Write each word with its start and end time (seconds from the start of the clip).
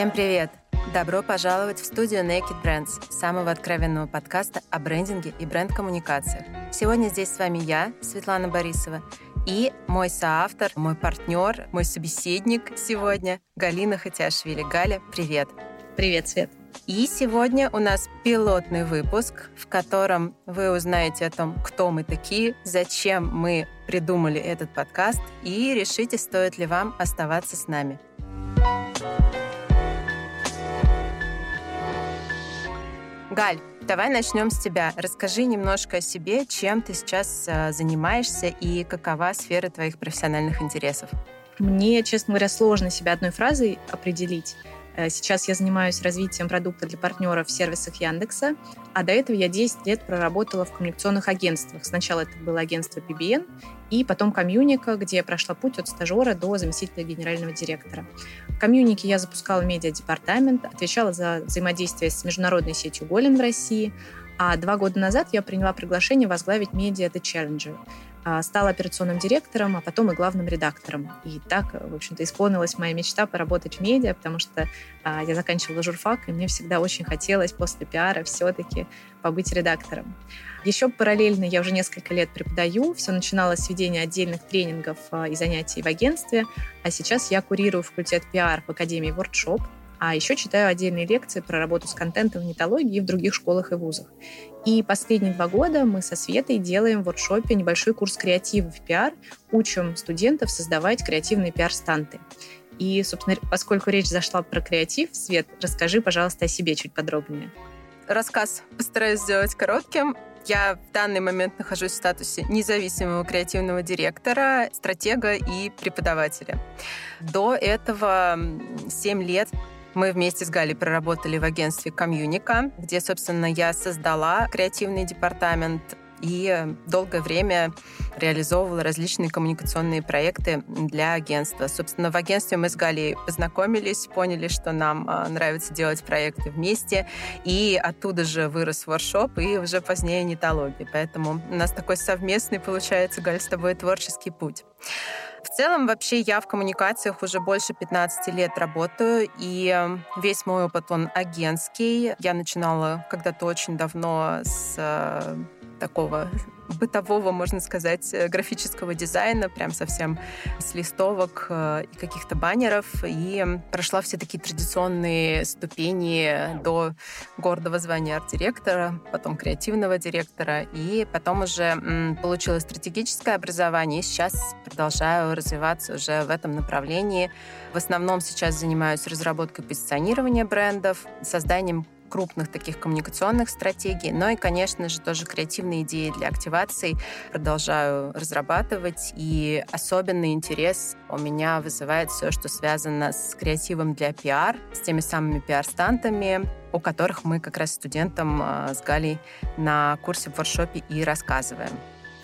Всем 0.00 0.12
привет! 0.12 0.50
Добро 0.94 1.22
пожаловать 1.22 1.78
в 1.78 1.84
студию 1.84 2.24
Naked 2.24 2.62
Brands, 2.64 3.12
самого 3.12 3.50
откровенного 3.50 4.06
подкаста 4.06 4.62
о 4.70 4.78
брендинге 4.78 5.34
и 5.38 5.44
бренд-коммуникациях. 5.44 6.46
Сегодня 6.72 7.08
здесь 7.08 7.28
с 7.28 7.38
вами 7.38 7.58
я, 7.58 7.92
Светлана 8.00 8.48
Борисова, 8.48 9.02
и 9.46 9.74
мой 9.88 10.08
соавтор, 10.08 10.70
мой 10.74 10.94
партнер, 10.94 11.68
мой 11.72 11.84
собеседник 11.84 12.72
сегодня, 12.78 13.40
Галина 13.56 13.98
Хатяшвили. 13.98 14.62
Галя, 14.62 15.02
привет! 15.12 15.50
Привет, 15.98 16.28
Свет! 16.28 16.50
И 16.86 17.06
сегодня 17.06 17.68
у 17.70 17.78
нас 17.78 18.08
пилотный 18.24 18.84
выпуск, 18.84 19.50
в 19.54 19.66
котором 19.66 20.34
вы 20.46 20.74
узнаете 20.74 21.26
о 21.26 21.30
том, 21.30 21.60
кто 21.62 21.90
мы 21.90 22.04
такие, 22.04 22.56
зачем 22.64 23.28
мы 23.28 23.68
придумали 23.86 24.40
этот 24.40 24.72
подкаст 24.72 25.20
и 25.42 25.74
решите, 25.74 26.16
стоит 26.16 26.56
ли 26.56 26.64
вам 26.64 26.94
оставаться 26.98 27.54
с 27.54 27.68
нами. 27.68 27.98
Галь, 33.30 33.60
давай 33.82 34.08
начнем 34.08 34.50
с 34.50 34.58
тебя. 34.58 34.92
Расскажи 34.96 35.44
немножко 35.44 35.98
о 35.98 36.00
себе, 36.00 36.46
чем 36.46 36.82
ты 36.82 36.94
сейчас 36.94 37.44
э, 37.46 37.70
занимаешься 37.70 38.48
и 38.48 38.82
какова 38.82 39.32
сфера 39.34 39.70
твоих 39.70 39.98
профессиональных 39.98 40.60
интересов. 40.60 41.10
Мне, 41.60 42.02
честно 42.02 42.32
говоря, 42.32 42.48
сложно 42.48 42.90
себя 42.90 43.12
одной 43.12 43.30
фразой 43.30 43.78
определить. 43.92 44.56
Э, 45.00 45.08
сейчас 45.08 45.48
я 45.48 45.54
занимаюсь 45.54 46.02
развитием 46.02 46.48
продукта 46.48 46.86
для 46.86 46.98
партнеров 46.98 47.46
в 47.46 47.50
сервисах 47.50 47.96
Яндекса, 47.96 48.54
а 48.92 49.02
до 49.02 49.12
этого 49.12 49.34
я 49.34 49.48
10 49.48 49.86
лет 49.86 50.06
проработала 50.06 50.64
в 50.64 50.72
коммуникационных 50.72 51.28
агентствах. 51.28 51.84
Сначала 51.84 52.20
это 52.20 52.36
было 52.44 52.60
агентство 52.60 53.00
PBN, 53.00 53.48
и 53.90 54.04
потом 54.04 54.30
комьюника, 54.30 54.96
где 54.96 55.16
я 55.16 55.24
прошла 55.24 55.54
путь 55.54 55.78
от 55.78 55.88
стажера 55.88 56.34
до 56.34 56.58
заместителя 56.58 57.02
генерального 57.02 57.52
директора. 57.52 58.06
В 58.48 58.58
комьюнике 58.58 59.08
я 59.08 59.18
запускала 59.18 59.62
медиа-департамент, 59.62 60.66
отвечала 60.66 61.12
за 61.12 61.42
взаимодействие 61.46 62.10
с 62.10 62.22
международной 62.24 62.74
сетью 62.74 63.06
Голем 63.06 63.36
в 63.36 63.40
России, 63.40 63.94
а 64.38 64.56
два 64.56 64.76
года 64.76 64.98
назад 64.98 65.28
я 65.32 65.42
приняла 65.42 65.72
приглашение 65.72 66.28
возглавить 66.28 66.72
медиа 66.72 67.08
The 67.08 67.20
Challenger. 67.20 67.76
А, 68.22 68.42
стала 68.42 68.68
операционным 68.68 69.18
директором, 69.18 69.76
а 69.76 69.80
потом 69.80 70.12
и 70.12 70.14
главным 70.14 70.46
редактором. 70.46 71.10
И 71.24 71.40
так, 71.48 71.72
в 71.72 71.94
общем-то, 71.94 72.22
исполнилась 72.22 72.76
моя 72.76 72.92
мечта 72.92 73.26
поработать 73.26 73.76
в 73.76 73.80
медиа, 73.80 74.12
потому 74.14 74.38
что 74.38 74.68
а, 75.02 75.22
я 75.24 75.34
заканчивала 75.34 75.82
журфак, 75.82 76.28
и 76.28 76.32
мне 76.32 76.46
всегда 76.46 76.80
очень 76.80 77.06
хотелось 77.06 77.52
после 77.52 77.86
пиара 77.86 78.22
все-таки 78.24 78.86
побыть 79.22 79.52
редактором. 79.52 80.14
Еще 80.66 80.90
параллельно 80.90 81.44
я 81.44 81.62
уже 81.62 81.72
несколько 81.72 82.12
лет 82.12 82.28
преподаю. 82.28 82.92
Все 82.92 83.12
начиналось 83.12 83.60
с 83.60 83.70
ведения 83.70 84.02
отдельных 84.02 84.42
тренингов 84.42 84.98
а, 85.10 85.26
и 85.26 85.34
занятий 85.34 85.80
в 85.80 85.86
агентстве, 85.86 86.44
а 86.82 86.90
сейчас 86.90 87.30
я 87.30 87.40
курирую 87.40 87.82
факультет 87.82 88.22
пиар 88.30 88.62
в 88.66 88.70
Академии 88.70 89.14
WordShop, 89.14 89.62
а 90.00 90.14
еще 90.14 90.34
читаю 90.34 90.68
отдельные 90.68 91.06
лекции 91.06 91.40
про 91.40 91.58
работу 91.58 91.86
с 91.86 91.92
контентом 91.92 92.42
в 92.42 92.46
нетологии 92.46 93.00
в 93.00 93.04
других 93.04 93.34
школах 93.34 93.70
и 93.70 93.74
вузах. 93.74 94.06
И 94.64 94.82
последние 94.82 95.34
два 95.34 95.46
года 95.46 95.84
мы 95.84 96.00
со 96.00 96.16
Светой 96.16 96.56
делаем 96.56 97.02
в 97.02 97.04
воркшопе 97.04 97.54
небольшой 97.54 97.92
курс 97.92 98.16
креатива 98.16 98.70
в 98.70 98.80
пиар, 98.80 99.12
учим 99.52 99.94
студентов 99.96 100.50
создавать 100.50 101.04
креативные 101.04 101.52
пиар-станты. 101.52 102.18
И, 102.78 103.02
собственно, 103.02 103.36
поскольку 103.50 103.90
речь 103.90 104.08
зашла 104.08 104.42
про 104.42 104.62
креатив, 104.62 105.10
Свет, 105.12 105.46
расскажи, 105.60 106.00
пожалуйста, 106.00 106.46
о 106.46 106.48
себе 106.48 106.74
чуть 106.76 106.94
подробнее. 106.94 107.50
Рассказ 108.08 108.62
постараюсь 108.78 109.20
сделать 109.20 109.54
коротким. 109.54 110.16
Я 110.46 110.76
в 110.76 110.92
данный 110.94 111.20
момент 111.20 111.58
нахожусь 111.58 111.92
в 111.92 111.96
статусе 111.96 112.46
независимого 112.48 113.22
креативного 113.26 113.82
директора, 113.82 114.70
стратега 114.72 115.34
и 115.34 115.68
преподавателя. 115.68 116.58
До 117.20 117.54
этого 117.54 118.38
7 118.88 119.22
лет 119.22 119.50
мы 119.94 120.12
вместе 120.12 120.44
с 120.44 120.50
Галей 120.50 120.74
проработали 120.74 121.38
в 121.38 121.44
агентстве 121.44 121.90
Комьюника, 121.92 122.70
где, 122.78 123.00
собственно, 123.00 123.46
я 123.46 123.72
создала 123.72 124.46
креативный 124.48 125.04
департамент 125.04 125.96
и 126.22 126.74
долгое 126.86 127.20
время 127.20 127.72
реализовывала 128.16 128.82
различные 128.82 129.30
коммуникационные 129.30 130.02
проекты 130.02 130.62
для 130.66 131.14
агентства. 131.14 131.66
Собственно, 131.66 132.10
в 132.10 132.16
агентстве 132.16 132.56
мы 132.56 132.68
с 132.68 132.76
Галей 132.76 133.16
познакомились, 133.26 134.06
поняли, 134.06 134.48
что 134.48 134.72
нам 134.72 135.08
а, 135.08 135.28
нравится 135.28 135.72
делать 135.72 136.02
проекты 136.02 136.50
вместе, 136.50 137.06
и 137.44 137.80
оттуда 137.82 138.24
же 138.24 138.48
вырос 138.48 138.86
воршоп 138.86 139.38
и 139.38 139.58
уже 139.58 139.80
позднее 139.80 140.24
нетология. 140.24 140.88
Поэтому 140.92 141.42
у 141.50 141.54
нас 141.54 141.72
такой 141.72 141.96
совместный, 141.96 142.60
получается, 142.60 143.20
Галь, 143.20 143.40
с 143.40 143.46
тобой 143.46 143.74
творческий 143.74 144.30
путь. 144.30 144.64
В 145.42 145.48
целом, 145.48 145.86
вообще, 145.86 146.20
я 146.20 146.40
в 146.40 146.46
коммуникациях 146.46 147.22
уже 147.22 147.40
больше 147.40 147.72
15 147.72 148.34
лет 148.34 148.56
работаю, 148.56 149.28
и 149.38 149.88
весь 150.18 150.44
мой 150.46 150.64
опыт, 150.64 150.90
он 150.90 151.10
агентский. 151.14 152.14
Я 152.18 152.34
начинала 152.34 153.06
когда-то 153.10 153.46
очень 153.46 153.76
давно 153.76 154.40
с 154.42 154.74
э, 154.76 155.36
такого 155.80 156.28
бытового, 156.78 157.32
можно 157.32 157.60
сказать, 157.60 158.14
э, 158.14 158.28
графического 158.28 158.94
дизайна, 158.94 159.48
прям 159.48 159.72
совсем 159.72 160.18
с 160.58 160.74
листовок 160.74 161.46
э, 161.48 161.84
и 161.90 161.96
каких-то 161.96 162.36
баннеров, 162.36 162.86
и 163.04 163.44
прошла 163.72 164.00
все 164.00 164.16
такие 164.16 164.38
традиционные 164.38 165.44
ступени 165.44 166.60
до 166.62 166.92
гордого 167.38 167.78
звания 167.78 168.16
арт-директора, 168.16 169.00
потом 169.10 169.36
креативного 169.36 169.98
директора, 169.98 170.62
и 170.72 171.06
потом 171.12 171.42
уже 171.42 172.16
получила 172.22 172.58
стратегическое 172.58 173.34
образование, 173.34 174.00
и 174.00 174.02
сейчас 174.02 174.54
продолжаю 174.64 175.34
развиваться 175.34 175.94
уже 175.94 176.22
в 176.22 176.30
этом 176.30 176.54
направлении. 176.54 177.30
В 177.72 177.76
основном 177.76 178.20
сейчас 178.20 178.54
занимаюсь 178.54 179.06
разработкой 179.06 179.64
позиционирования 179.64 180.44
брендов, 180.44 181.06
созданием 181.22 181.86
крупных 182.10 182.48
таких 182.48 182.78
коммуникационных 182.78 183.48
стратегий, 183.48 184.12
но 184.12 184.28
и, 184.28 184.36
конечно 184.36 184.88
же, 184.88 185.00
тоже 185.00 185.24
креативные 185.24 185.82
идеи 185.82 186.12
для 186.18 186.28
активации 186.28 186.96
продолжаю 187.32 188.12
разрабатывать. 188.12 189.12
И 189.16 189.64
особенный 189.72 190.32
интерес 190.32 190.96
у 191.08 191.18
меня 191.18 191.60
вызывает 191.60 192.10
все, 192.10 192.30
что 192.30 192.48
связано 192.48 193.12
с 193.12 193.34
креативом 193.34 193.94
для 193.94 194.12
пиар, 194.12 194.56
с 194.74 194.80
теми 194.80 195.00
самыми 195.00 195.40
пиар-стантами, 195.40 196.46
о 196.72 196.80
которых 196.80 197.24
мы 197.24 197.40
как 197.40 197.56
раз 197.56 197.72
студентам 197.72 198.40
а, 198.42 198.74
с 198.74 198.82
Галей 198.82 199.18
на 199.56 199.98
курсе 200.02 200.30
в 200.30 200.36
воршопе 200.36 200.82
и 200.88 201.02
рассказываем. 201.04 201.72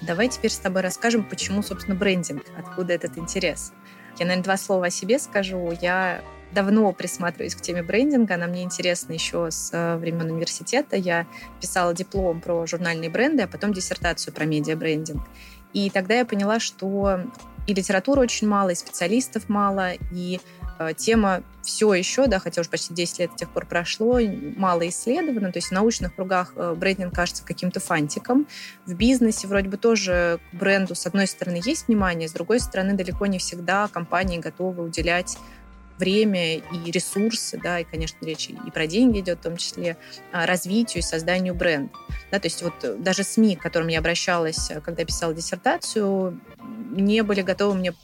Давай 0.02 0.28
теперь 0.28 0.50
с 0.50 0.58
тобой 0.58 0.82
расскажем, 0.82 1.24
почему, 1.24 1.62
собственно, 1.62 1.96
брендинг, 1.96 2.42
откуда 2.58 2.92
этот 2.92 3.16
интерес. 3.16 3.72
Я, 4.18 4.26
наверное, 4.26 4.44
два 4.44 4.56
слова 4.56 4.86
о 4.86 4.90
себе 4.90 5.18
скажу. 5.18 5.72
Я 5.80 6.20
давно 6.52 6.92
присматриваюсь 6.92 7.54
к 7.54 7.60
теме 7.60 7.82
брендинга. 7.82 8.34
Она 8.34 8.46
мне 8.46 8.62
интересна 8.62 9.12
еще 9.12 9.50
с 9.50 9.70
э, 9.72 9.96
времен 9.96 10.30
университета. 10.30 10.96
Я 10.96 11.26
писала 11.60 11.94
диплом 11.94 12.40
про 12.40 12.66
журнальные 12.66 13.10
бренды, 13.10 13.42
а 13.42 13.48
потом 13.48 13.72
диссертацию 13.72 14.32
про 14.32 14.44
медиабрендинг. 14.44 15.22
И 15.72 15.90
тогда 15.90 16.14
я 16.14 16.24
поняла, 16.24 16.58
что 16.58 17.20
и 17.66 17.74
литературы 17.74 18.22
очень 18.22 18.48
мало, 18.48 18.70
и 18.70 18.74
специалистов 18.74 19.48
мало, 19.48 19.92
и 20.12 20.40
э, 20.78 20.92
тема 20.96 21.42
все 21.62 21.92
еще, 21.94 22.28
да, 22.28 22.38
хотя 22.38 22.60
уже 22.60 22.70
почти 22.70 22.94
10 22.94 23.18
лет 23.18 23.32
с 23.32 23.36
тех 23.36 23.50
пор 23.50 23.66
прошло, 23.66 24.20
мало 24.56 24.88
исследована. 24.88 25.50
То 25.52 25.58
есть 25.58 25.68
в 25.68 25.72
научных 25.72 26.14
кругах 26.14 26.52
э, 26.54 26.74
брендинг 26.76 27.12
кажется 27.12 27.44
каким-то 27.44 27.80
фантиком. 27.80 28.46
В 28.86 28.94
бизнесе 28.94 29.48
вроде 29.48 29.68
бы 29.68 29.76
тоже 29.76 30.38
к 30.52 30.54
бренду 30.54 30.94
с 30.94 31.06
одной 31.06 31.26
стороны 31.26 31.60
есть 31.64 31.88
внимание, 31.88 32.28
с 32.28 32.32
другой 32.32 32.60
стороны 32.60 32.94
далеко 32.94 33.26
не 33.26 33.38
всегда 33.38 33.88
компании 33.88 34.38
готовы 34.38 34.84
уделять 34.84 35.36
время 35.98 36.56
и 36.56 36.90
ресурсы, 36.90 37.58
да, 37.62 37.80
и, 37.80 37.84
конечно, 37.84 38.24
речь 38.24 38.48
и 38.48 38.70
про 38.70 38.86
деньги 38.86 39.20
идет, 39.20 39.38
в 39.38 39.42
том 39.42 39.56
числе, 39.56 39.96
а, 40.32 40.46
развитию 40.46 41.02
и 41.02 41.06
созданию 41.06 41.54
бренда. 41.54 41.92
Да, 42.30 42.38
то 42.38 42.46
есть 42.46 42.62
вот 42.62 42.74
э, 42.82 42.96
даже 42.96 43.22
СМИ, 43.22 43.56
к 43.56 43.62
которым 43.62 43.88
я 43.88 44.00
обращалась, 44.00 44.70
э, 44.70 44.80
когда 44.80 45.04
писала 45.04 45.32
диссертацию, 45.32 46.40
не 46.90 47.22
были 47.22 47.42
готовы 47.42 47.74
мне 47.74 47.94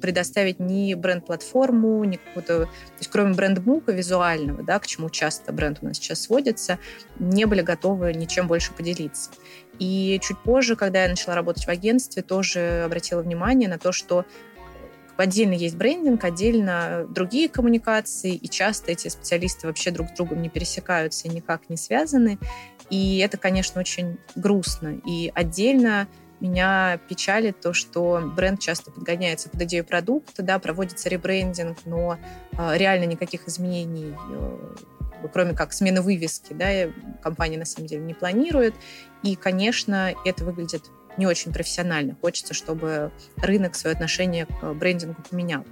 предоставить 0.00 0.58
ни 0.58 0.94
бренд-платформу, 0.94 2.02
ни 2.04 2.16
какую-то... 2.16 2.64
То 2.64 2.70
есть 2.98 3.10
кроме 3.10 3.34
брендбука 3.34 3.92
визуального, 3.92 4.62
да, 4.62 4.78
к 4.78 4.86
чему 4.86 5.10
часто 5.10 5.52
бренд 5.52 5.78
у 5.82 5.86
нас 5.86 5.98
сейчас 5.98 6.22
сводится, 6.22 6.78
не 7.18 7.44
были 7.44 7.60
готовы 7.60 8.14
ничем 8.14 8.46
больше 8.46 8.72
поделиться. 8.72 9.30
И 9.78 10.18
чуть 10.22 10.38
позже, 10.38 10.76
когда 10.76 11.02
я 11.02 11.08
начала 11.08 11.34
работать 11.34 11.66
в 11.66 11.68
агентстве, 11.68 12.22
тоже 12.22 12.82
обратила 12.84 13.20
внимание 13.20 13.68
на 13.68 13.78
то, 13.78 13.92
что 13.92 14.24
Отдельно 15.16 15.54
есть 15.54 15.76
брендинг, 15.76 16.24
отдельно 16.24 17.06
другие 17.08 17.48
коммуникации, 17.48 18.34
и 18.34 18.48
часто 18.48 18.92
эти 18.92 19.08
специалисты 19.08 19.66
вообще 19.66 19.90
друг 19.90 20.08
с 20.08 20.12
другом 20.12 20.42
не 20.42 20.48
пересекаются 20.48 21.28
и 21.28 21.30
никак 21.30 21.70
не 21.70 21.76
связаны. 21.76 22.38
И 22.90 23.18
это, 23.18 23.36
конечно, 23.36 23.80
очень 23.80 24.18
грустно. 24.34 25.00
И 25.06 25.32
отдельно 25.34 26.06
меня 26.40 27.00
печалит 27.08 27.60
то, 27.60 27.72
что 27.72 28.20
бренд 28.36 28.60
часто 28.60 28.90
подгоняется 28.90 29.48
под 29.48 29.62
идею 29.62 29.84
продукта, 29.84 30.42
да, 30.42 30.58
проводится 30.58 31.08
ребрендинг, 31.08 31.78
но 31.86 32.18
э, 32.52 32.76
реально 32.76 33.06
никаких 33.06 33.48
изменений, 33.48 34.14
э, 34.30 34.74
кроме 35.32 35.54
как 35.54 35.72
смены 35.72 36.02
вывески, 36.02 36.52
да, 36.52 36.90
компания 37.22 37.56
на 37.56 37.64
самом 37.64 37.88
деле 37.88 38.02
не 38.02 38.12
планирует. 38.14 38.74
И, 39.22 39.34
конечно, 39.34 40.12
это 40.24 40.44
выглядит 40.44 40.90
не 41.16 41.26
очень 41.26 41.52
профессионально. 41.52 42.16
Хочется, 42.20 42.54
чтобы 42.54 43.12
рынок 43.38 43.74
свое 43.74 43.94
отношение 43.94 44.46
к 44.46 44.72
брендингу 44.74 45.22
поменял. 45.28 45.64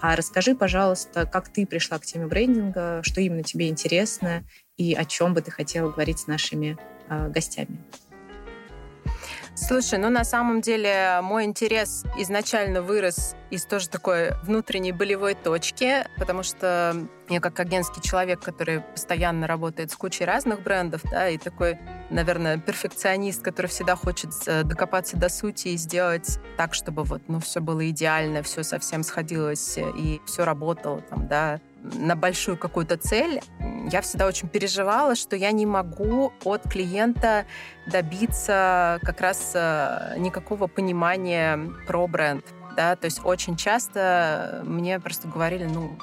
А 0.00 0.14
расскажи, 0.14 0.54
пожалуйста, 0.54 1.26
как 1.26 1.48
ты 1.48 1.66
пришла 1.66 1.98
к 1.98 2.04
теме 2.04 2.26
брендинга, 2.26 3.00
что 3.02 3.20
именно 3.20 3.42
тебе 3.42 3.68
интересно 3.68 4.44
и 4.76 4.94
о 4.94 5.04
чем 5.04 5.34
бы 5.34 5.40
ты 5.40 5.50
хотела 5.50 5.90
говорить 5.90 6.20
с 6.20 6.26
нашими 6.26 6.76
э, 7.08 7.28
гостями. 7.28 7.78
Слушай, 9.58 9.98
ну 9.98 10.10
на 10.10 10.22
самом 10.22 10.60
деле 10.60 11.20
мой 11.22 11.44
интерес 11.44 12.04
изначально 12.18 12.82
вырос 12.82 13.34
из 13.50 13.64
тоже 13.64 13.88
такой 13.88 14.32
внутренней 14.42 14.92
болевой 14.92 15.34
точки, 15.34 16.06
потому 16.18 16.42
что 16.42 16.94
я 17.30 17.40
как 17.40 17.58
агентский 17.58 18.02
человек, 18.02 18.40
который 18.40 18.80
постоянно 18.80 19.46
работает 19.46 19.90
с 19.90 19.96
кучей 19.96 20.26
разных 20.26 20.62
брендов, 20.62 21.00
да, 21.10 21.30
и 21.30 21.38
такой, 21.38 21.78
наверное, 22.10 22.58
перфекционист, 22.58 23.42
который 23.42 23.68
всегда 23.68 23.96
хочет 23.96 24.30
э, 24.46 24.62
докопаться 24.62 25.16
до 25.16 25.30
сути 25.30 25.68
и 25.68 25.76
сделать 25.78 26.38
так, 26.58 26.74
чтобы 26.74 27.04
вот, 27.04 27.22
ну, 27.28 27.40
все 27.40 27.60
было 27.60 27.88
идеально, 27.88 28.42
все 28.42 28.62
совсем 28.62 29.02
сходилось 29.02 29.78
и 29.78 30.20
все 30.26 30.44
работало 30.44 31.00
там, 31.00 31.28
да, 31.28 31.60
на 31.94 32.16
большую 32.16 32.56
какую-то 32.56 32.96
цель, 32.96 33.40
я 33.90 34.00
всегда 34.00 34.26
очень 34.26 34.48
переживала, 34.48 35.14
что 35.14 35.36
я 35.36 35.52
не 35.52 35.66
могу 35.66 36.32
от 36.44 36.62
клиента 36.68 37.46
добиться 37.86 38.98
как 39.02 39.20
раз 39.20 39.52
э, 39.54 40.14
никакого 40.18 40.66
понимания 40.66 41.58
про 41.86 42.06
бренд. 42.06 42.44
Да? 42.76 42.96
То 42.96 43.06
есть 43.06 43.20
очень 43.24 43.56
часто 43.56 44.62
мне 44.64 45.00
просто 45.00 45.28
говорили, 45.28 45.64
ну, 45.64 45.96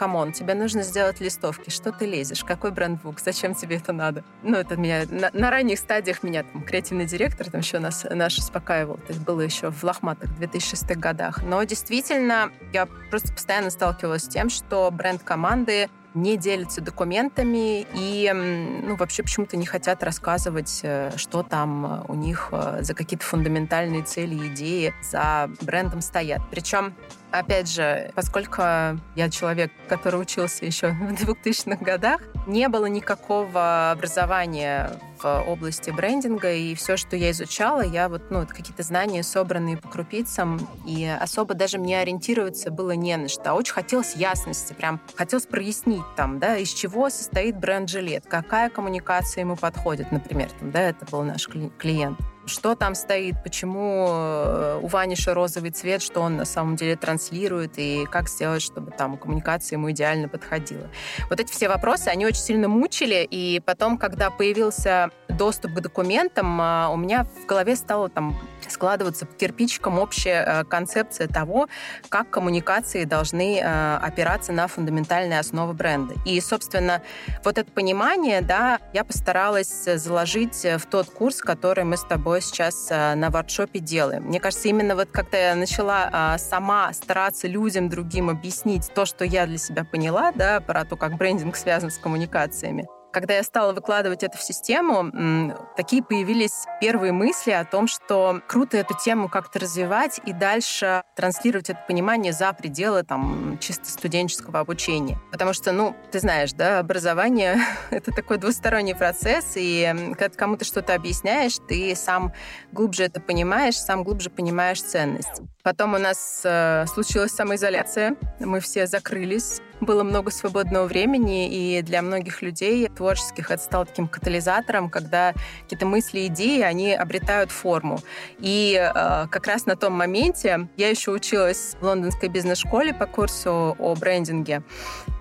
come 0.00 0.18
on, 0.18 0.32
тебе 0.32 0.54
нужно 0.54 0.82
сделать 0.82 1.20
листовки, 1.20 1.68
что 1.68 1.92
ты 1.92 2.06
лезешь, 2.06 2.42
какой 2.42 2.70
брендбук, 2.70 3.20
зачем 3.20 3.54
тебе 3.54 3.76
это 3.76 3.92
надо? 3.92 4.24
Ну, 4.42 4.56
это 4.56 4.76
меня 4.76 5.02
на, 5.10 5.30
на 5.34 5.50
ранних 5.50 5.78
стадиях 5.78 6.22
меня 6.22 6.42
там 6.42 6.62
креативный 6.62 7.04
директор 7.04 7.50
там 7.50 7.60
еще 7.60 7.80
нас 7.80 8.06
наш 8.08 8.38
успокаивал, 8.38 8.98
это 9.06 9.20
было 9.20 9.42
еще 9.42 9.70
в 9.70 9.84
лохматых 9.84 10.34
2006 10.38 10.96
годах. 10.96 11.42
Но 11.42 11.62
действительно, 11.64 12.50
я 12.72 12.86
просто 13.10 13.30
постоянно 13.34 13.68
сталкивалась 13.68 14.24
с 14.24 14.28
тем, 14.28 14.48
что 14.48 14.90
бренд 14.90 15.22
команды 15.22 15.90
не 16.14 16.38
делятся 16.38 16.80
документами 16.80 17.86
и 17.94 18.32
ну, 18.32 18.96
вообще 18.96 19.22
почему-то 19.22 19.58
не 19.58 19.66
хотят 19.66 20.02
рассказывать, 20.02 20.80
э, 20.82 21.12
что 21.16 21.42
там 21.42 22.04
у 22.08 22.14
них 22.14 22.48
э, 22.52 22.78
за 22.80 22.94
какие-то 22.94 23.24
фундаментальные 23.24 24.02
цели 24.02 24.34
и 24.34 24.48
идеи 24.48 24.94
за 25.02 25.50
брендом 25.60 26.00
стоят. 26.00 26.40
Причем 26.50 26.94
Опять 27.32 27.70
же, 27.70 28.10
поскольку 28.14 28.62
я 28.62 29.30
человек, 29.30 29.70
который 29.88 30.20
учился 30.20 30.64
еще 30.64 30.88
в 30.92 31.12
2000-х 31.12 31.84
годах, 31.84 32.20
не 32.46 32.68
было 32.68 32.86
никакого 32.86 33.92
образования 33.92 34.90
в 35.22 35.44
области 35.46 35.90
брендинга, 35.90 36.52
и 36.52 36.74
все, 36.74 36.96
что 36.96 37.14
я 37.14 37.30
изучала, 37.30 37.82
я 37.82 38.08
вот, 38.08 38.30
ну, 38.30 38.46
какие-то 38.46 38.82
знания, 38.82 39.22
собранные 39.22 39.76
по 39.76 39.88
крупицам, 39.88 40.66
и 40.86 41.06
особо 41.06 41.54
даже 41.54 41.78
мне 41.78 42.00
ориентироваться 42.00 42.70
было 42.70 42.92
не 42.92 43.16
на 43.16 43.28
что. 43.28 43.52
Очень 43.52 43.74
хотелось 43.74 44.16
ясности, 44.16 44.72
прям 44.72 45.00
хотелось 45.14 45.46
прояснить 45.46 46.04
там, 46.16 46.38
да, 46.38 46.56
из 46.56 46.72
чего 46.72 47.10
состоит 47.10 47.56
бренд 47.58 47.88
жилет, 47.88 48.24
какая 48.28 48.70
коммуникация 48.70 49.42
ему 49.42 49.56
подходит, 49.56 50.10
например, 50.10 50.50
там, 50.58 50.70
да, 50.70 50.80
это 50.80 51.04
был 51.06 51.22
наш 51.22 51.48
клиент 51.78 52.18
что 52.46 52.74
там 52.74 52.94
стоит, 52.94 53.42
почему 53.42 54.06
э, 54.08 54.80
у 54.82 54.86
Ваниша 54.86 55.34
розовый 55.34 55.70
цвет, 55.70 56.02
что 56.02 56.20
он 56.20 56.36
на 56.36 56.44
самом 56.44 56.76
деле 56.76 56.96
транслирует, 56.96 57.74
и 57.76 58.06
как 58.10 58.28
сделать, 58.28 58.62
чтобы 58.62 58.90
там 58.90 59.16
коммуникация 59.16 59.76
ему 59.76 59.90
идеально 59.90 60.28
подходила. 60.28 60.88
Вот 61.28 61.40
эти 61.40 61.50
все 61.50 61.68
вопросы, 61.68 62.08
они 62.08 62.26
очень 62.26 62.40
сильно 62.40 62.68
мучили, 62.68 63.26
и 63.30 63.60
потом, 63.64 63.98
когда 63.98 64.30
появился 64.30 65.10
доступ 65.28 65.74
к 65.74 65.80
документам, 65.80 66.60
а, 66.60 66.90
у 66.90 66.96
меня 66.96 67.24
в 67.24 67.46
голове 67.46 67.76
стало 67.76 68.08
там 68.08 68.36
складываться 68.68 69.26
по 69.26 69.34
кирпичикам 69.34 69.98
общая 69.98 70.44
э, 70.46 70.64
концепция 70.64 71.26
того, 71.26 71.68
как 72.08 72.30
коммуникации 72.30 73.04
должны 73.04 73.58
э, 73.58 73.96
опираться 73.96 74.52
на 74.52 74.68
фундаментальные 74.68 75.40
основы 75.40 75.72
бренда. 75.72 76.14
И, 76.24 76.40
собственно, 76.40 77.02
вот 77.44 77.58
это 77.58 77.70
понимание, 77.72 78.42
да, 78.42 78.78
я 78.92 79.02
постаралась 79.02 79.84
заложить 79.84 80.64
в 80.64 80.86
тот 80.86 81.10
курс, 81.10 81.40
который 81.40 81.84
мы 81.84 81.96
с 81.96 82.04
тобой 82.04 82.39
сейчас 82.40 82.88
э, 82.90 83.14
на 83.14 83.30
воркшопе 83.30 83.80
делаем. 83.80 84.24
Мне 84.24 84.40
кажется, 84.40 84.68
именно 84.68 84.94
вот 84.94 85.10
когда 85.10 85.38
я 85.38 85.54
начала 85.54 86.36
сама 86.38 86.92
стараться 86.92 87.48
людям 87.48 87.88
другим 87.88 88.30
объяснить 88.30 88.92
то, 88.94 89.04
что 89.04 89.24
я 89.24 89.46
для 89.46 89.58
себя 89.58 89.84
поняла, 89.84 90.32
да, 90.32 90.60
про 90.60 90.84
то, 90.84 90.96
как 90.96 91.16
брендинг 91.16 91.56
связан 91.56 91.90
с 91.90 91.98
коммуникациями, 91.98 92.86
когда 93.12 93.34
я 93.34 93.42
стала 93.42 93.72
выкладывать 93.72 94.22
это 94.22 94.36
в 94.36 94.42
систему, 94.42 95.54
такие 95.76 96.02
появились 96.02 96.66
первые 96.80 97.12
мысли 97.12 97.50
о 97.50 97.64
том, 97.64 97.86
что 97.86 98.40
круто 98.46 98.76
эту 98.76 98.94
тему 98.96 99.28
как-то 99.28 99.58
развивать 99.58 100.20
и 100.24 100.32
дальше 100.32 101.02
транслировать 101.16 101.70
это 101.70 101.80
понимание 101.86 102.32
за 102.32 102.52
пределы 102.52 103.02
там 103.02 103.58
чисто 103.60 103.86
студенческого 103.90 104.60
обучения. 104.60 105.18
Потому 105.30 105.52
что, 105.52 105.72
ну, 105.72 105.96
ты 106.10 106.20
знаешь, 106.20 106.52
да, 106.52 106.78
образование— 106.78 107.56
это 107.90 108.12
такой 108.12 108.38
двусторонний 108.38 108.94
процесс, 108.94 109.52
и 109.56 110.14
когда 110.18 110.36
кому-то 110.36 110.64
что-то 110.64 110.94
объясняешь, 110.94 111.56
ты 111.68 111.94
сам 111.96 112.32
глубже 112.72 113.04
это 113.04 113.20
понимаешь, 113.20 113.76
сам 113.76 114.04
глубже 114.04 114.30
понимаешь 114.30 114.82
ценность. 114.82 115.42
Потом 115.62 115.94
у 115.94 115.98
нас 115.98 116.42
э, 116.44 116.86
случилась 116.86 117.32
самоизоляция, 117.32 118.16
мы 118.38 118.60
все 118.60 118.86
закрылись, 118.86 119.60
было 119.80 120.02
много 120.02 120.30
свободного 120.30 120.86
времени, 120.86 121.48
и 121.48 121.82
для 121.82 122.02
многих 122.02 122.42
людей 122.42 122.88
творческих 122.88 123.50
это 123.50 123.62
стало 123.62 123.86
таким 123.86 124.08
катализатором, 124.08 124.90
когда 124.90 125.34
какие-то 125.62 125.86
мысли, 125.86 126.26
идеи, 126.26 126.60
они 126.60 126.92
обретают 126.94 127.50
форму. 127.50 128.00
И 128.38 128.74
э, 128.76 129.26
как 129.28 129.46
раз 129.46 129.66
на 129.66 129.76
том 129.76 129.92
моменте 129.92 130.68
я 130.76 130.88
еще 130.88 131.10
училась 131.10 131.76
в 131.80 131.84
лондонской 131.84 132.28
бизнес-школе 132.28 132.94
по 132.94 133.06
курсу 133.06 133.76
о 133.78 133.94
брендинге 133.94 134.62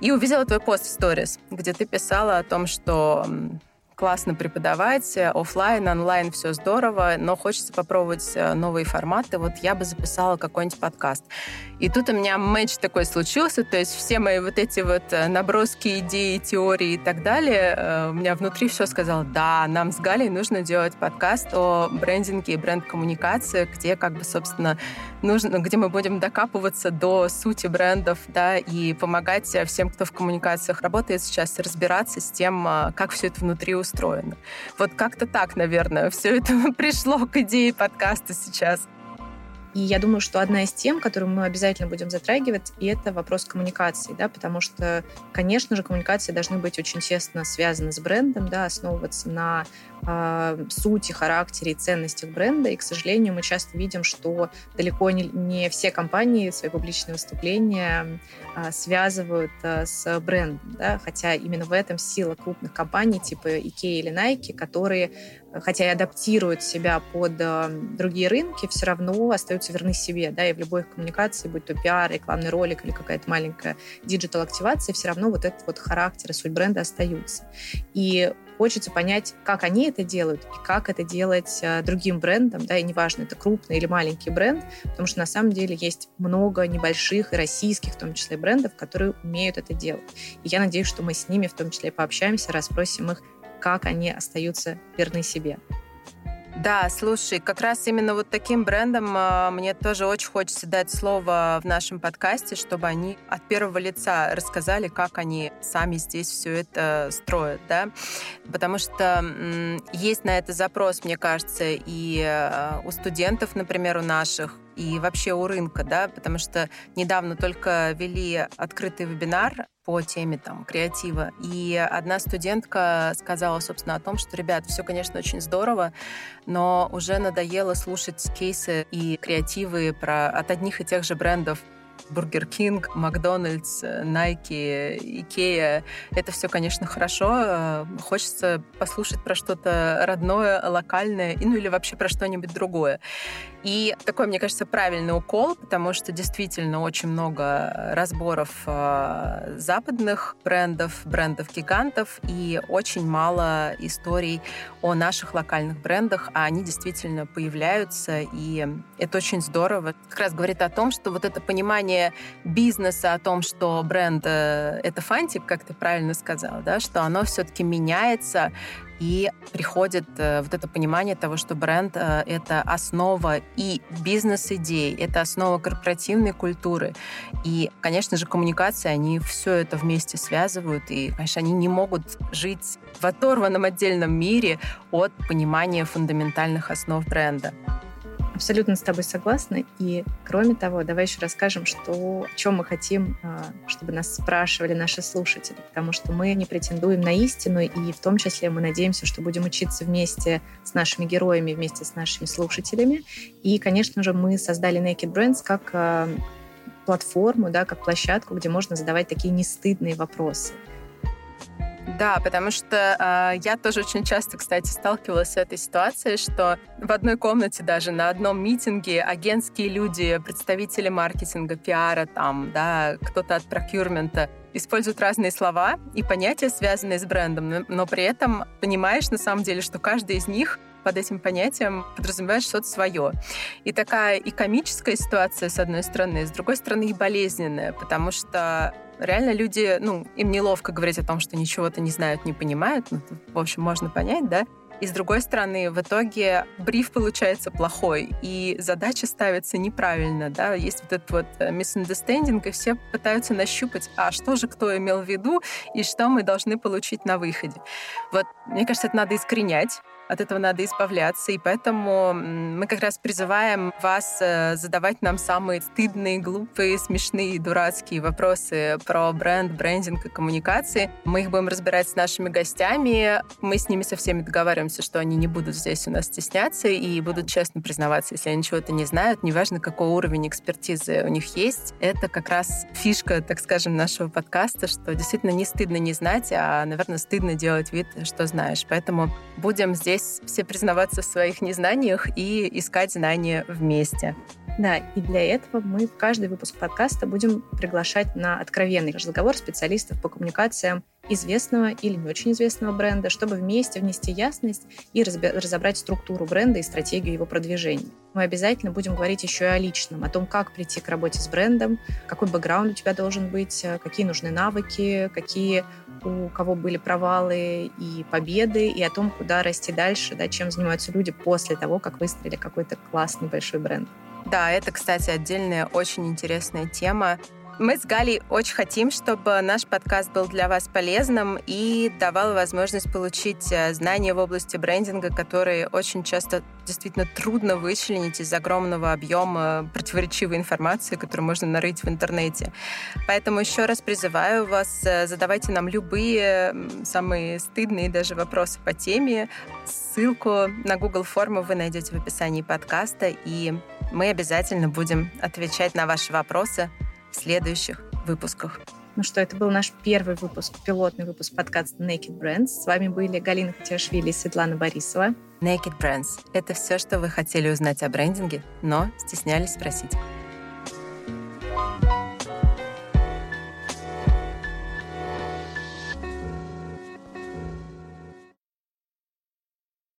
и 0.02 0.12
увидела 0.12 0.46
твой 0.46 0.60
пост 0.60 0.86
в 0.86 0.90
сторис, 0.90 1.40
где 1.50 1.74
ты 1.74 1.86
писала 1.86 2.38
о 2.38 2.44
том, 2.44 2.68
что 2.68 3.26
классно 4.00 4.34
преподавать, 4.34 5.18
э, 5.18 5.30
офлайн, 5.30 5.86
онлайн, 5.90 6.32
все 6.32 6.54
здорово, 6.54 7.16
но 7.20 7.36
хочется 7.36 7.74
попробовать 7.74 8.32
э, 8.34 8.54
новые 8.54 8.86
форматы. 8.86 9.38
Вот 9.38 9.58
я 9.62 9.76
бы 9.76 9.84
записала 9.84 10.38
какой-нибудь 10.38 10.80
подкаст. 10.80 11.26
И 11.80 11.90
тут 11.90 12.08
у 12.08 12.14
меня 12.14 12.38
матч 12.38 12.78
такой 12.78 13.04
случился, 13.04 13.66
то 13.66 13.76
есть 13.76 13.94
все 13.94 14.20
мои 14.20 14.40
вот 14.40 14.58
эти 14.58 14.80
вот 14.80 15.04
э, 15.12 15.28
наброски, 15.28 16.00
идеи, 16.00 16.38
теории 16.38 16.94
и 16.94 16.98
так 16.98 17.24
далее, 17.24 18.10
у 18.10 18.14
меня 18.14 18.36
внутри 18.36 18.70
все 18.70 18.86
сказал, 18.86 19.26
да, 19.26 19.66
нам 19.68 19.92
с 19.92 19.98
Галей 19.98 20.30
нужно 20.30 20.62
делать 20.62 20.96
подкаст 20.96 21.54
о 21.54 21.90
брендинге 21.92 22.54
и 22.54 22.58
бренд-коммуникации, 22.58 23.68
где 23.76 23.98
как 23.98 24.14
бы, 24.14 24.24
собственно, 24.24 24.78
нужно, 25.22 25.60
где 25.60 25.78
мы 25.78 25.90
будем 25.90 26.20
докапываться 26.20 26.92
до 26.92 27.30
сути 27.30 27.68
брендов, 27.68 28.20
да, 28.28 28.58
и 28.58 28.94
помогать 28.94 29.48
всем, 29.68 29.90
кто 29.90 30.06
в 30.06 30.12
коммуникациях 30.12 30.82
работает 30.82 31.22
сейчас, 31.22 31.60
разбираться 31.60 32.22
с 32.22 32.32
тем, 32.32 32.68
как 32.96 33.12
все 33.12 33.28
это 33.28 33.42
внутри 33.42 33.76
устроено 33.76 33.90
устроено. 33.90 34.38
Вот 34.78 34.94
как-то 34.96 35.26
так, 35.28 35.56
наверное, 35.56 36.10
все 36.12 36.38
это 36.38 36.74
пришло 36.74 37.26
к 37.26 37.38
идее 37.38 37.74
подкаста 37.74 38.34
сейчас. 38.34 38.88
И 39.76 39.82
я 39.82 40.00
думаю, 40.00 40.20
что 40.20 40.42
одна 40.42 40.64
из 40.64 40.74
тем, 40.74 41.00
которую 41.00 41.30
мы 41.30 41.44
обязательно 41.44 41.88
будем 41.88 42.10
затрагивать, 42.10 42.74
и 42.80 42.88
это 42.88 43.14
вопрос 43.14 43.46
коммуникации, 43.46 44.16
да, 44.18 44.28
потому 44.28 44.62
что, 44.62 45.04
конечно 45.32 45.76
же, 45.76 45.84
коммуникации 45.84 46.32
должны 46.32 46.58
быть 46.58 46.80
очень 46.80 47.02
тесно 47.02 47.46
связаны 47.46 47.92
с 47.92 48.00
брендом, 48.00 48.50
да, 48.50 48.66
основываться 48.66 49.30
на 49.30 49.66
э, 50.06 50.66
сути, 50.70 51.12
характере 51.12 51.72
и 51.72 51.76
ценностях 51.76 52.30
бренда. 52.32 52.70
И, 52.70 52.76
к 52.76 52.82
сожалению, 52.82 53.34
мы 53.34 53.42
часто 53.42 53.78
видим, 53.78 54.04
что 54.04 54.50
далеко 54.76 55.10
не, 55.12 55.24
не 55.24 55.70
все 55.70 55.92
компании 55.92 56.50
свои 56.50 56.70
публичные 56.70 57.14
выступления 57.14 58.20
э, 58.56 58.72
связывают 58.72 59.52
э, 59.64 59.86
с 59.86 60.20
брендом, 60.20 60.76
да, 60.78 61.00
хотя 61.04 61.34
именно 61.34 61.66
в 61.66 61.72
этом 61.72 61.98
сила 61.98 62.36
крупных 62.36 62.74
компаний 62.74 63.20
типа 63.20 63.48
IKEA 63.48 64.00
или 64.00 64.12
Nike, 64.12 64.54
которые 64.54 65.12
хотя 65.54 65.86
и 65.86 65.94
адаптируют 65.94 66.62
себя 66.62 67.02
под 67.12 67.34
э, 67.40 67.70
другие 67.98 68.28
рынки, 68.28 68.68
все 68.68 68.86
равно 68.86 69.32
остаются 69.32 69.74
верны 69.74 69.94
себе, 69.94 70.32
да, 70.32 70.48
и 70.48 70.54
в 70.54 70.60
любой 70.60 70.84
коммуникации, 70.84 71.48
будь 71.48 71.66
то 71.66 71.74
пиар, 71.74 72.12
рекламный 72.12 72.50
ролик 72.50 72.86
или 72.86 72.92
какая-то 72.92 73.30
маленькая 73.30 73.76
диджитал-активация, 74.04 74.94
все 74.94 75.08
равно 75.08 75.30
вот 75.30 75.46
этот 75.46 75.66
вот 75.66 75.80
характер 75.80 76.32
и 76.32 76.34
суть 76.34 76.52
бренда 76.52 76.82
остаются. 76.82 77.48
И 77.94 78.34
хочется 78.60 78.92
понять, 78.92 79.36
как 79.46 79.64
они 79.64 79.88
это 79.88 80.04
делают 80.04 80.44
и 80.44 80.66
как 80.66 80.90
это 80.90 81.02
делать 81.04 81.60
э, 81.62 81.82
другим 81.82 82.20
брендам, 82.20 82.66
да, 82.66 82.78
и 82.78 82.84
неважно, 82.84 83.24
это 83.24 83.36
крупный 83.36 83.78
или 83.78 83.86
маленький 83.86 84.32
бренд, 84.32 84.66
потому 84.84 85.08
что 85.08 85.20
на 85.20 85.26
самом 85.26 85.54
деле 85.54 85.78
есть 85.80 86.10
много 86.18 86.68
небольших 86.68 87.32
российских, 87.32 87.94
в 87.94 87.98
том 87.98 88.14
числе, 88.14 88.36
брендов, 88.36 88.76
которые 88.76 89.14
умеют 89.24 89.58
это 89.58 89.74
делать. 89.74 90.04
И 90.44 90.50
я 90.50 90.60
надеюсь, 90.60 90.88
что 90.88 91.04
мы 91.04 91.14
с 91.14 91.30
ними 91.30 91.48
в 91.48 91.54
том 91.54 91.70
числе 91.70 91.90
пообщаемся, 91.90 92.52
расспросим 92.52 93.10
их, 93.12 93.24
как 93.62 93.86
они 93.86 94.12
остаются 94.12 94.78
верны 94.98 95.24
себе. 95.24 95.58
Да, 96.64 96.90
слушай, 96.90 97.40
как 97.40 97.62
раз 97.62 97.88
именно 97.88 98.14
вот 98.14 98.30
таким 98.30 98.66
брендом 98.66 99.14
а, 99.16 99.50
мне 99.50 99.74
тоже 99.74 100.06
очень 100.06 100.28
хочется 100.30 100.68
дать 100.68 100.92
слово 100.92 101.58
в 101.64 101.66
нашем 101.66 102.02
подкасте, 102.02 102.58
чтобы 102.58 102.86
они 102.86 103.18
от 103.30 103.48
первого 103.48 103.78
лица 103.78 104.36
рассказали, 104.36 104.90
как 104.90 105.20
они 105.20 105.54
сами 105.62 105.96
здесь 105.96 106.28
все 106.28 106.60
это 106.60 107.08
строят, 107.12 107.62
да, 107.70 107.92
потому 108.52 108.78
что 108.78 109.24
есть 109.94 110.26
на 110.26 110.38
это 110.38 110.52
запрос, 110.52 111.06
мне 111.06 111.16
кажется, 111.16 111.64
и 111.66 112.22
а, 112.26 112.82
у 112.84 112.92
студентов, 112.92 113.56
например, 113.56 113.96
у 113.96 114.02
наших, 114.02 114.60
и 114.76 115.00
вообще 115.00 115.32
у 115.32 115.48
рынка, 115.48 115.86
да, 115.86 116.10
потому 116.10 116.40
что 116.40 116.70
недавно 116.98 117.38
только 117.38 117.94
вели 117.94 118.48
открытый 118.58 119.06
вебинар 119.06 119.66
по 119.90 120.04
теме 120.04 120.38
там 120.38 120.66
креатива, 120.66 121.32
и 121.42 121.76
одна 121.76 122.20
студентка 122.20 123.12
сказала, 123.18 123.60
собственно, 123.60 123.96
о 123.96 124.00
том, 124.00 124.20
что, 124.20 124.38
ребят, 124.38 124.68
все, 124.68 124.84
конечно, 124.84 125.18
очень 125.18 125.42
здорово, 125.42 125.94
но 126.46 126.88
уже 126.92 127.18
надоело 127.18 127.74
слушать 127.74 128.24
кейсы 128.38 128.86
и 128.92 129.18
креативы 129.18 129.96
про 130.00 130.30
от 130.30 130.52
одних 130.52 130.80
и 130.80 130.86
тех 130.86 131.04
же 131.04 131.16
брендов 131.16 131.64
Бургер 132.10 132.46
Кинг, 132.46 132.96
Макдональдс, 132.96 133.84
Nike, 133.84 134.98
Икея. 135.02 135.84
Это 136.12 136.32
все, 136.32 136.48
конечно, 136.50 136.86
хорошо. 136.86 137.32
Э, 137.34 137.86
хочется 138.02 138.64
послушать 138.78 139.24
про 139.24 139.36
что-то 139.36 140.04
родное, 140.06 140.62
локальное, 140.68 141.36
ну 141.40 141.56
или 141.56 141.68
вообще 141.68 141.96
про 141.96 142.10
что-нибудь 142.10 142.54
другое. 142.54 143.00
И 143.64 143.94
такой, 144.06 144.28
мне 144.28 144.40
кажется, 144.40 144.66
правильный 144.66 145.16
укол, 145.16 145.56
потому 145.56 145.92
что 145.92 146.14
действительно 146.14 146.82
очень 146.82 147.10
много 147.10 147.92
разборов 147.94 148.50
э, 148.66 149.56
западных 149.58 150.38
брендов, 150.46 151.02
брендов-гигантов, 151.04 152.22
и 152.24 152.62
очень 152.70 153.06
мало 153.06 153.74
историй 153.80 154.42
о 154.82 154.94
наших 154.94 155.34
локальных 155.34 155.82
брендах, 155.82 156.30
а 156.34 156.46
они 156.46 156.64
действительно 156.64 157.26
появляются, 157.26 158.22
и 158.22 158.66
это 158.98 159.18
очень 159.18 159.42
здорово. 159.42 159.94
Как 160.10 160.20
раз 160.20 160.34
говорит 160.34 160.62
о 160.62 160.70
том, 160.70 160.92
что 160.92 161.12
вот 161.12 161.26
это 161.26 161.42
понимание 161.42 161.99
бизнеса, 162.44 163.14
о 163.14 163.20
том, 163.20 163.42
что 163.42 163.82
бренд 163.84 164.24
э,— 164.26 164.80
это 164.84 165.02
фантик, 165.02 165.46
как 165.46 165.64
ты 165.64 165.74
правильно 165.74 166.14
сказал, 166.14 166.62
да, 166.64 166.80
что 166.80 167.04
оно 167.04 167.24
все-таки 167.24 167.64
меняется, 167.64 168.52
и 169.00 169.32
приходит 169.54 170.06
э, 170.18 170.42
вот 170.42 170.54
это 170.54 170.68
понимание 170.68 171.16
того, 171.16 171.38
что 171.38 171.56
бренд 171.56 171.96
э,— 171.96 172.24
это 172.26 172.62
основа 172.62 173.38
и 173.56 173.82
бизнес-идей, 174.04 174.94
это 174.96 175.22
основа 175.22 175.58
корпоративной 175.58 176.34
культуры. 176.34 176.94
И, 177.46 177.72
конечно 177.82 178.18
же, 178.18 178.26
коммуникации, 178.26 178.90
они 178.90 179.20
все 179.20 179.54
это 179.54 179.78
вместе 179.78 180.18
связывают, 180.18 180.84
и, 180.90 181.12
конечно, 181.12 181.40
они 181.40 181.54
не 181.54 181.68
могут 181.68 182.18
жить 182.32 182.78
в 183.00 183.06
оторванном 183.06 183.64
отдельном 183.64 184.12
мире 184.12 184.60
от 184.92 185.14
понимания 185.28 185.86
фундаментальных 185.86 186.70
основ 186.70 187.06
бренда. 187.06 187.54
Абсолютно 188.40 188.78
с 188.78 188.82
тобой 188.82 189.04
согласна. 189.04 189.66
И 189.80 190.06
кроме 190.24 190.56
того, 190.56 190.86
давай 190.86 191.04
еще 191.04 191.20
расскажем, 191.20 191.66
что, 191.66 191.92
о 191.92 192.26
чем 192.38 192.56
мы 192.56 192.64
хотим, 192.64 193.18
а, 193.22 193.44
чтобы 193.68 193.92
нас 193.92 194.16
спрашивали 194.16 194.74
наши 194.74 195.02
слушатели. 195.02 195.58
Потому 195.68 195.92
что 195.92 196.14
мы 196.14 196.34
не 196.36 196.46
претендуем 196.46 197.02
на 197.02 197.14
истину, 197.14 197.60
и 197.60 197.92
в 197.92 198.00
том 198.00 198.16
числе 198.16 198.50
мы 198.50 198.62
надеемся, 198.62 199.06
что 199.06 199.22
будем 199.22 199.44
учиться 199.44 199.84
вместе 199.84 200.42
с 200.64 200.74
нашими 200.74 201.04
героями, 201.04 201.54
вместе 201.54 201.84
с 201.84 201.96
нашими 201.96 202.28
слушателями. 202.28 203.04
И, 203.44 203.60
конечно 203.60 204.04
же, 204.04 204.14
мы 204.14 204.38
создали 204.38 204.80
Naked 204.80 205.12
Brands 205.12 205.44
как 205.44 205.72
а, 205.74 206.08
платформу, 206.86 207.50
да, 207.50 207.66
как 207.66 207.84
площадку, 207.84 208.36
где 208.36 208.48
можно 208.48 208.78
задавать 208.78 209.10
такие 209.10 209.34
нестыдные 209.34 209.96
вопросы. 209.96 210.54
Да, 211.98 212.20
потому 212.24 212.52
что 212.52 212.96
э, 213.00 213.40
я 213.44 213.58
тоже 213.58 213.82
очень 213.82 214.04
часто, 214.04 214.38
кстати, 214.38 214.68
сталкивалась 214.68 215.34
с 215.34 215.38
этой 215.38 215.58
ситуацией, 215.58 216.18
что 216.18 216.60
в 216.78 216.92
одной 216.92 217.18
комнате 217.18 217.64
даже 217.64 217.92
на 217.92 218.10
одном 218.10 218.44
митинге 218.44 219.02
агентские 219.02 219.70
люди, 219.70 220.20
представители 220.24 220.90
маркетинга, 220.90 221.56
пиара, 221.56 222.06
там, 222.06 222.52
да, 222.54 222.96
кто-то 223.02 223.36
от 223.36 223.44
прокюрмента 223.44 224.30
используют 224.54 225.00
разные 225.00 225.32
слова 225.32 225.80
и 225.94 226.04
понятия, 226.04 226.50
связанные 226.50 227.00
с 227.00 227.06
брендом, 227.06 227.66
но, 227.68 227.86
при 227.86 228.04
этом 228.04 228.46
понимаешь 228.62 229.10
на 229.10 229.18
самом 229.18 229.44
деле, 229.44 229.62
что 229.62 229.80
каждый 229.80 230.18
из 230.18 230.28
них 230.28 230.60
под 230.84 230.98
этим 230.98 231.20
понятием 231.20 231.86
подразумевает 231.96 232.44
что-то 232.44 232.68
свое. 232.68 233.14
И 233.64 233.72
такая 233.72 234.18
и 234.18 234.32
комическая 234.32 234.96
ситуация, 234.96 235.50
с 235.50 235.60
одной 235.60 235.84
стороны, 235.84 236.26
с 236.26 236.32
другой 236.32 236.58
стороны, 236.58 236.86
и 236.86 236.94
болезненная, 236.94 237.74
потому 237.74 238.12
что 238.12 238.74
реально 239.00 239.32
люди, 239.32 239.78
ну, 239.80 240.06
им 240.16 240.32
неловко 240.32 240.72
говорить 240.72 241.00
о 241.00 241.06
том, 241.06 241.20
что 241.20 241.36
ничего-то 241.36 241.82
не 241.82 241.92
знают, 241.92 242.26
не 242.26 242.34
понимают. 242.34 242.88
Ну, 242.92 243.02
в 243.34 243.40
общем, 243.40 243.64
можно 243.64 243.90
понять, 243.90 244.28
да? 244.30 244.46
И 244.82 244.88
с 244.88 244.92
другой 244.92 245.22
стороны, 245.22 245.72
в 245.72 245.82
итоге 245.82 246.46
бриф 246.58 246.92
получается 246.92 247.52
плохой, 247.52 248.12
и 248.22 248.56
задача 248.60 249.08
ставится 249.08 249.58
неправильно, 249.58 250.30
да, 250.30 250.54
есть 250.54 250.82
вот 250.84 250.94
этот 250.94 251.12
вот 251.12 251.26
э, 251.40 251.52
misunderstanding, 251.52 252.42
и 252.48 252.52
все 252.52 252.76
пытаются 252.94 253.34
нащупать, 253.34 253.90
а 253.98 254.12
что 254.12 254.38
же 254.38 254.48
кто 254.48 254.76
имел 254.78 255.02
в 255.02 255.06
виду, 255.06 255.42
и 255.76 255.84
что 255.84 256.08
мы 256.08 256.24
должны 256.24 256.58
получить 256.58 257.04
на 257.04 257.18
выходе. 257.18 257.62
Вот, 258.14 258.26
мне 258.48 258.66
кажется, 258.66 258.88
это 258.88 258.96
надо 258.96 259.16
искоренять, 259.18 259.82
от 260.10 260.22
этого 260.22 260.40
надо 260.40 260.66
избавляться, 260.66 261.32
и 261.32 261.38
поэтому 261.38 262.14
мы 262.14 262.66
как 262.66 262.80
раз 262.80 262.98
призываем 262.98 263.72
вас 263.82 264.18
э, 264.22 264.56
задавать 264.56 265.04
нам 265.04 265.20
самые 265.20 265.62
стыдные, 265.62 266.18
глупые, 266.18 266.80
смешные, 266.80 267.40
дурацкие 267.40 268.02
вопросы 268.02 268.80
про 268.86 269.12
бренд, 269.14 269.52
брендинг 269.52 270.08
и 270.08 270.10
коммуникации. 270.10 270.92
Мы 271.06 271.22
их 271.22 271.30
будем 271.30 271.48
разбирать 271.48 271.88
с 271.88 271.96
нашими 271.96 272.30
гостями. 272.30 273.22
Мы 273.42 273.60
с 273.60 273.70
ними 273.70 273.84
со 273.84 273.96
всеми 273.96 274.22
договариваемся, 274.22 274.82
что 274.82 275.00
они 275.00 275.16
не 275.16 275.28
будут 275.28 275.56
здесь 275.56 275.88
у 275.88 275.92
нас 275.92 276.06
стесняться 276.06 276.68
и 276.68 277.00
будут 277.02 277.28
честно 277.28 277.62
признаваться, 277.62 278.16
если 278.16 278.32
они 278.32 278.42
чего-то 278.42 278.72
не 278.74 278.86
знают, 278.86 279.22
неважно, 279.22 279.60
какой 279.60 279.90
уровень 279.90 280.28
экспертизы 280.28 281.04
у 281.04 281.10
них 281.10 281.36
есть. 281.36 281.76
Это 281.80 282.08
как 282.08 282.30
раз 282.30 282.66
фишка, 282.74 283.22
так 283.22 283.40
скажем, 283.40 283.76
нашего 283.76 284.10
подкаста, 284.10 284.68
что 284.68 284.96
действительно 284.96 285.32
не 285.32 285.46
стыдно 285.46 285.78
не 285.78 285.94
знать, 285.94 286.32
а, 286.32 286.66
наверное, 286.66 286.98
стыдно 286.98 287.36
делать 287.36 287.72
вид, 287.72 287.86
что 288.04 288.26
знаешь. 288.26 288.66
Поэтому 288.68 289.10
будем 289.38 289.76
здесь 289.76 289.99
здесь 290.00 290.22
все 290.26 290.44
признаваться 290.44 291.02
в 291.02 291.06
своих 291.06 291.42
незнаниях 291.42 292.08
и 292.18 292.50
искать 292.60 292.94
знания 292.94 293.46
вместе. 293.48 294.16
Да, 294.58 294.78
и 294.78 295.00
для 295.00 295.24
этого 295.24 295.62
мы 295.62 295.88
в 295.88 295.96
каждый 295.96 296.28
выпуск 296.28 296.56
подкаста 296.56 297.06
будем 297.08 297.42
приглашать 297.42 298.16
на 298.16 298.40
откровенный 298.42 298.92
разговор 298.92 299.38
специалистов 299.38 300.02
по 300.02 300.10
коммуникациям 300.10 300.84
известного 301.08 301.70
или 301.70 301.96
не 301.96 302.10
очень 302.10 302.34
известного 302.34 302.74
бренда, 302.74 303.10
чтобы 303.10 303.38
вместе 303.38 303.80
внести 303.80 304.12
ясность 304.12 304.64
и 304.92 305.02
разобрать 305.04 305.78
структуру 305.78 306.26
бренда 306.26 306.60
и 306.60 306.64
стратегию 306.64 307.14
его 307.14 307.26
продвижения. 307.26 307.90
Мы 308.14 308.24
обязательно 308.24 308.72
будем 308.72 308.96
говорить 308.96 309.24
еще 309.24 309.46
и 309.46 309.48
о 309.48 309.58
личном, 309.58 310.04
о 310.04 310.10
том, 310.10 310.26
как 310.26 310.52
прийти 310.52 310.82
к 310.82 310.90
работе 310.90 311.20
с 311.20 311.28
брендом, 311.30 311.80
какой 312.06 312.28
бэкграунд 312.28 312.72
у 312.72 312.74
тебя 312.74 312.94
должен 312.94 313.30
быть, 313.30 313.66
какие 313.82 314.06
нужны 314.06 314.30
навыки, 314.30 315.10
какие 315.14 315.64
у 316.04 316.30
кого 316.30 316.56
были 316.56 316.78
провалы 316.78 317.72
и 317.78 318.06
победы, 318.10 318.68
и 318.70 318.84
о 318.84 318.90
том, 318.90 319.12
куда 319.12 319.44
расти 319.44 319.72
дальше, 319.72 320.16
да, 320.16 320.28
чем 320.28 320.52
занимаются 320.52 320.92
люди 320.92 321.12
после 321.12 321.56
того, 321.56 321.80
как 321.80 322.00
выстроили 322.00 322.36
какой-то 322.36 322.78
классный 322.92 323.28
большой 323.28 323.60
бренд. 323.60 323.88
Да, 324.26 324.52
это, 324.52 324.72
кстати, 324.72 325.10
отдельная 325.10 325.66
очень 325.66 326.08
интересная 326.08 326.68
тема. 326.68 327.18
Мы 327.60 327.78
с 327.78 327.86
Галей 327.86 328.22
очень 328.30 328.56
хотим, 328.56 328.90
чтобы 328.90 329.42
наш 329.42 329.68
подкаст 329.68 330.14
был 330.14 330.30
для 330.30 330.48
вас 330.48 330.70
полезным 330.70 331.38
и 331.46 331.92
давал 332.00 332.34
возможность 332.34 332.90
получить 332.90 333.52
э, 333.52 333.74
знания 333.74 334.14
в 334.14 334.18
области 334.18 334.56
брендинга, 334.56 335.14
которые 335.14 335.68
очень 335.68 336.04
часто 336.04 336.42
действительно 336.66 337.06
трудно 337.06 337.58
вычленить 337.58 338.22
из 338.22 338.32
огромного 338.32 338.94
объема 338.94 339.70
противоречивой 339.74 340.38
информации, 340.38 340.96
которую 340.96 341.26
можно 341.26 341.48
нарыть 341.48 341.84
в 341.84 341.90
интернете. 341.90 342.54
Поэтому 343.08 343.42
еще 343.42 343.66
раз 343.66 343.82
призываю 343.82 344.48
вас, 344.48 344.80
э, 344.86 345.06
задавайте 345.08 345.52
нам 345.52 345.68
любые 345.68 346.56
самые 346.86 347.40
стыдные 347.40 347.90
даже 347.90 348.16
вопросы 348.16 348.60
по 348.64 348.72
теме. 348.72 349.28
Ссылку 349.66 350.48
на 350.64 350.78
Google 350.78 351.04
форму 351.04 351.42
вы 351.42 351.56
найдете 351.56 351.94
в 351.94 352.02
описании 352.02 352.42
подкаста, 352.42 353.14
и 353.26 353.54
мы 353.92 354.08
обязательно 354.08 354.70
будем 354.70 355.12
отвечать 355.22 355.76
на 355.76 355.88
ваши 355.88 356.14
вопросы 356.14 356.70
следующих 357.20 357.82
выпусках. 358.06 358.60
Ну 358.96 359.04
что, 359.04 359.22
это 359.22 359.36
был 359.36 359.50
наш 359.52 359.72
первый 359.84 360.16
выпуск, 360.16 360.54
пилотный 360.66 361.06
выпуск 361.06 361.34
подкаста 361.36 361.82
Naked 361.84 362.20
Brands. 362.20 362.48
С 362.48 362.66
вами 362.66 362.88
были 362.88 363.20
Галина 363.20 363.54
Хатиашвили 363.54 364.10
и 364.10 364.14
Светлана 364.14 364.56
Борисова. 364.56 365.14
Naked 365.42 365.80
Brands— 365.80 366.20
это 366.34 366.54
все, 366.54 366.78
что 366.78 367.00
вы 367.00 367.10
хотели 367.10 367.50
узнать 367.50 367.82
о 367.84 367.90
брендинге, 367.90 368.44
но 368.62 368.92
стеснялись 368.98 369.54
спросить. 369.54 369.92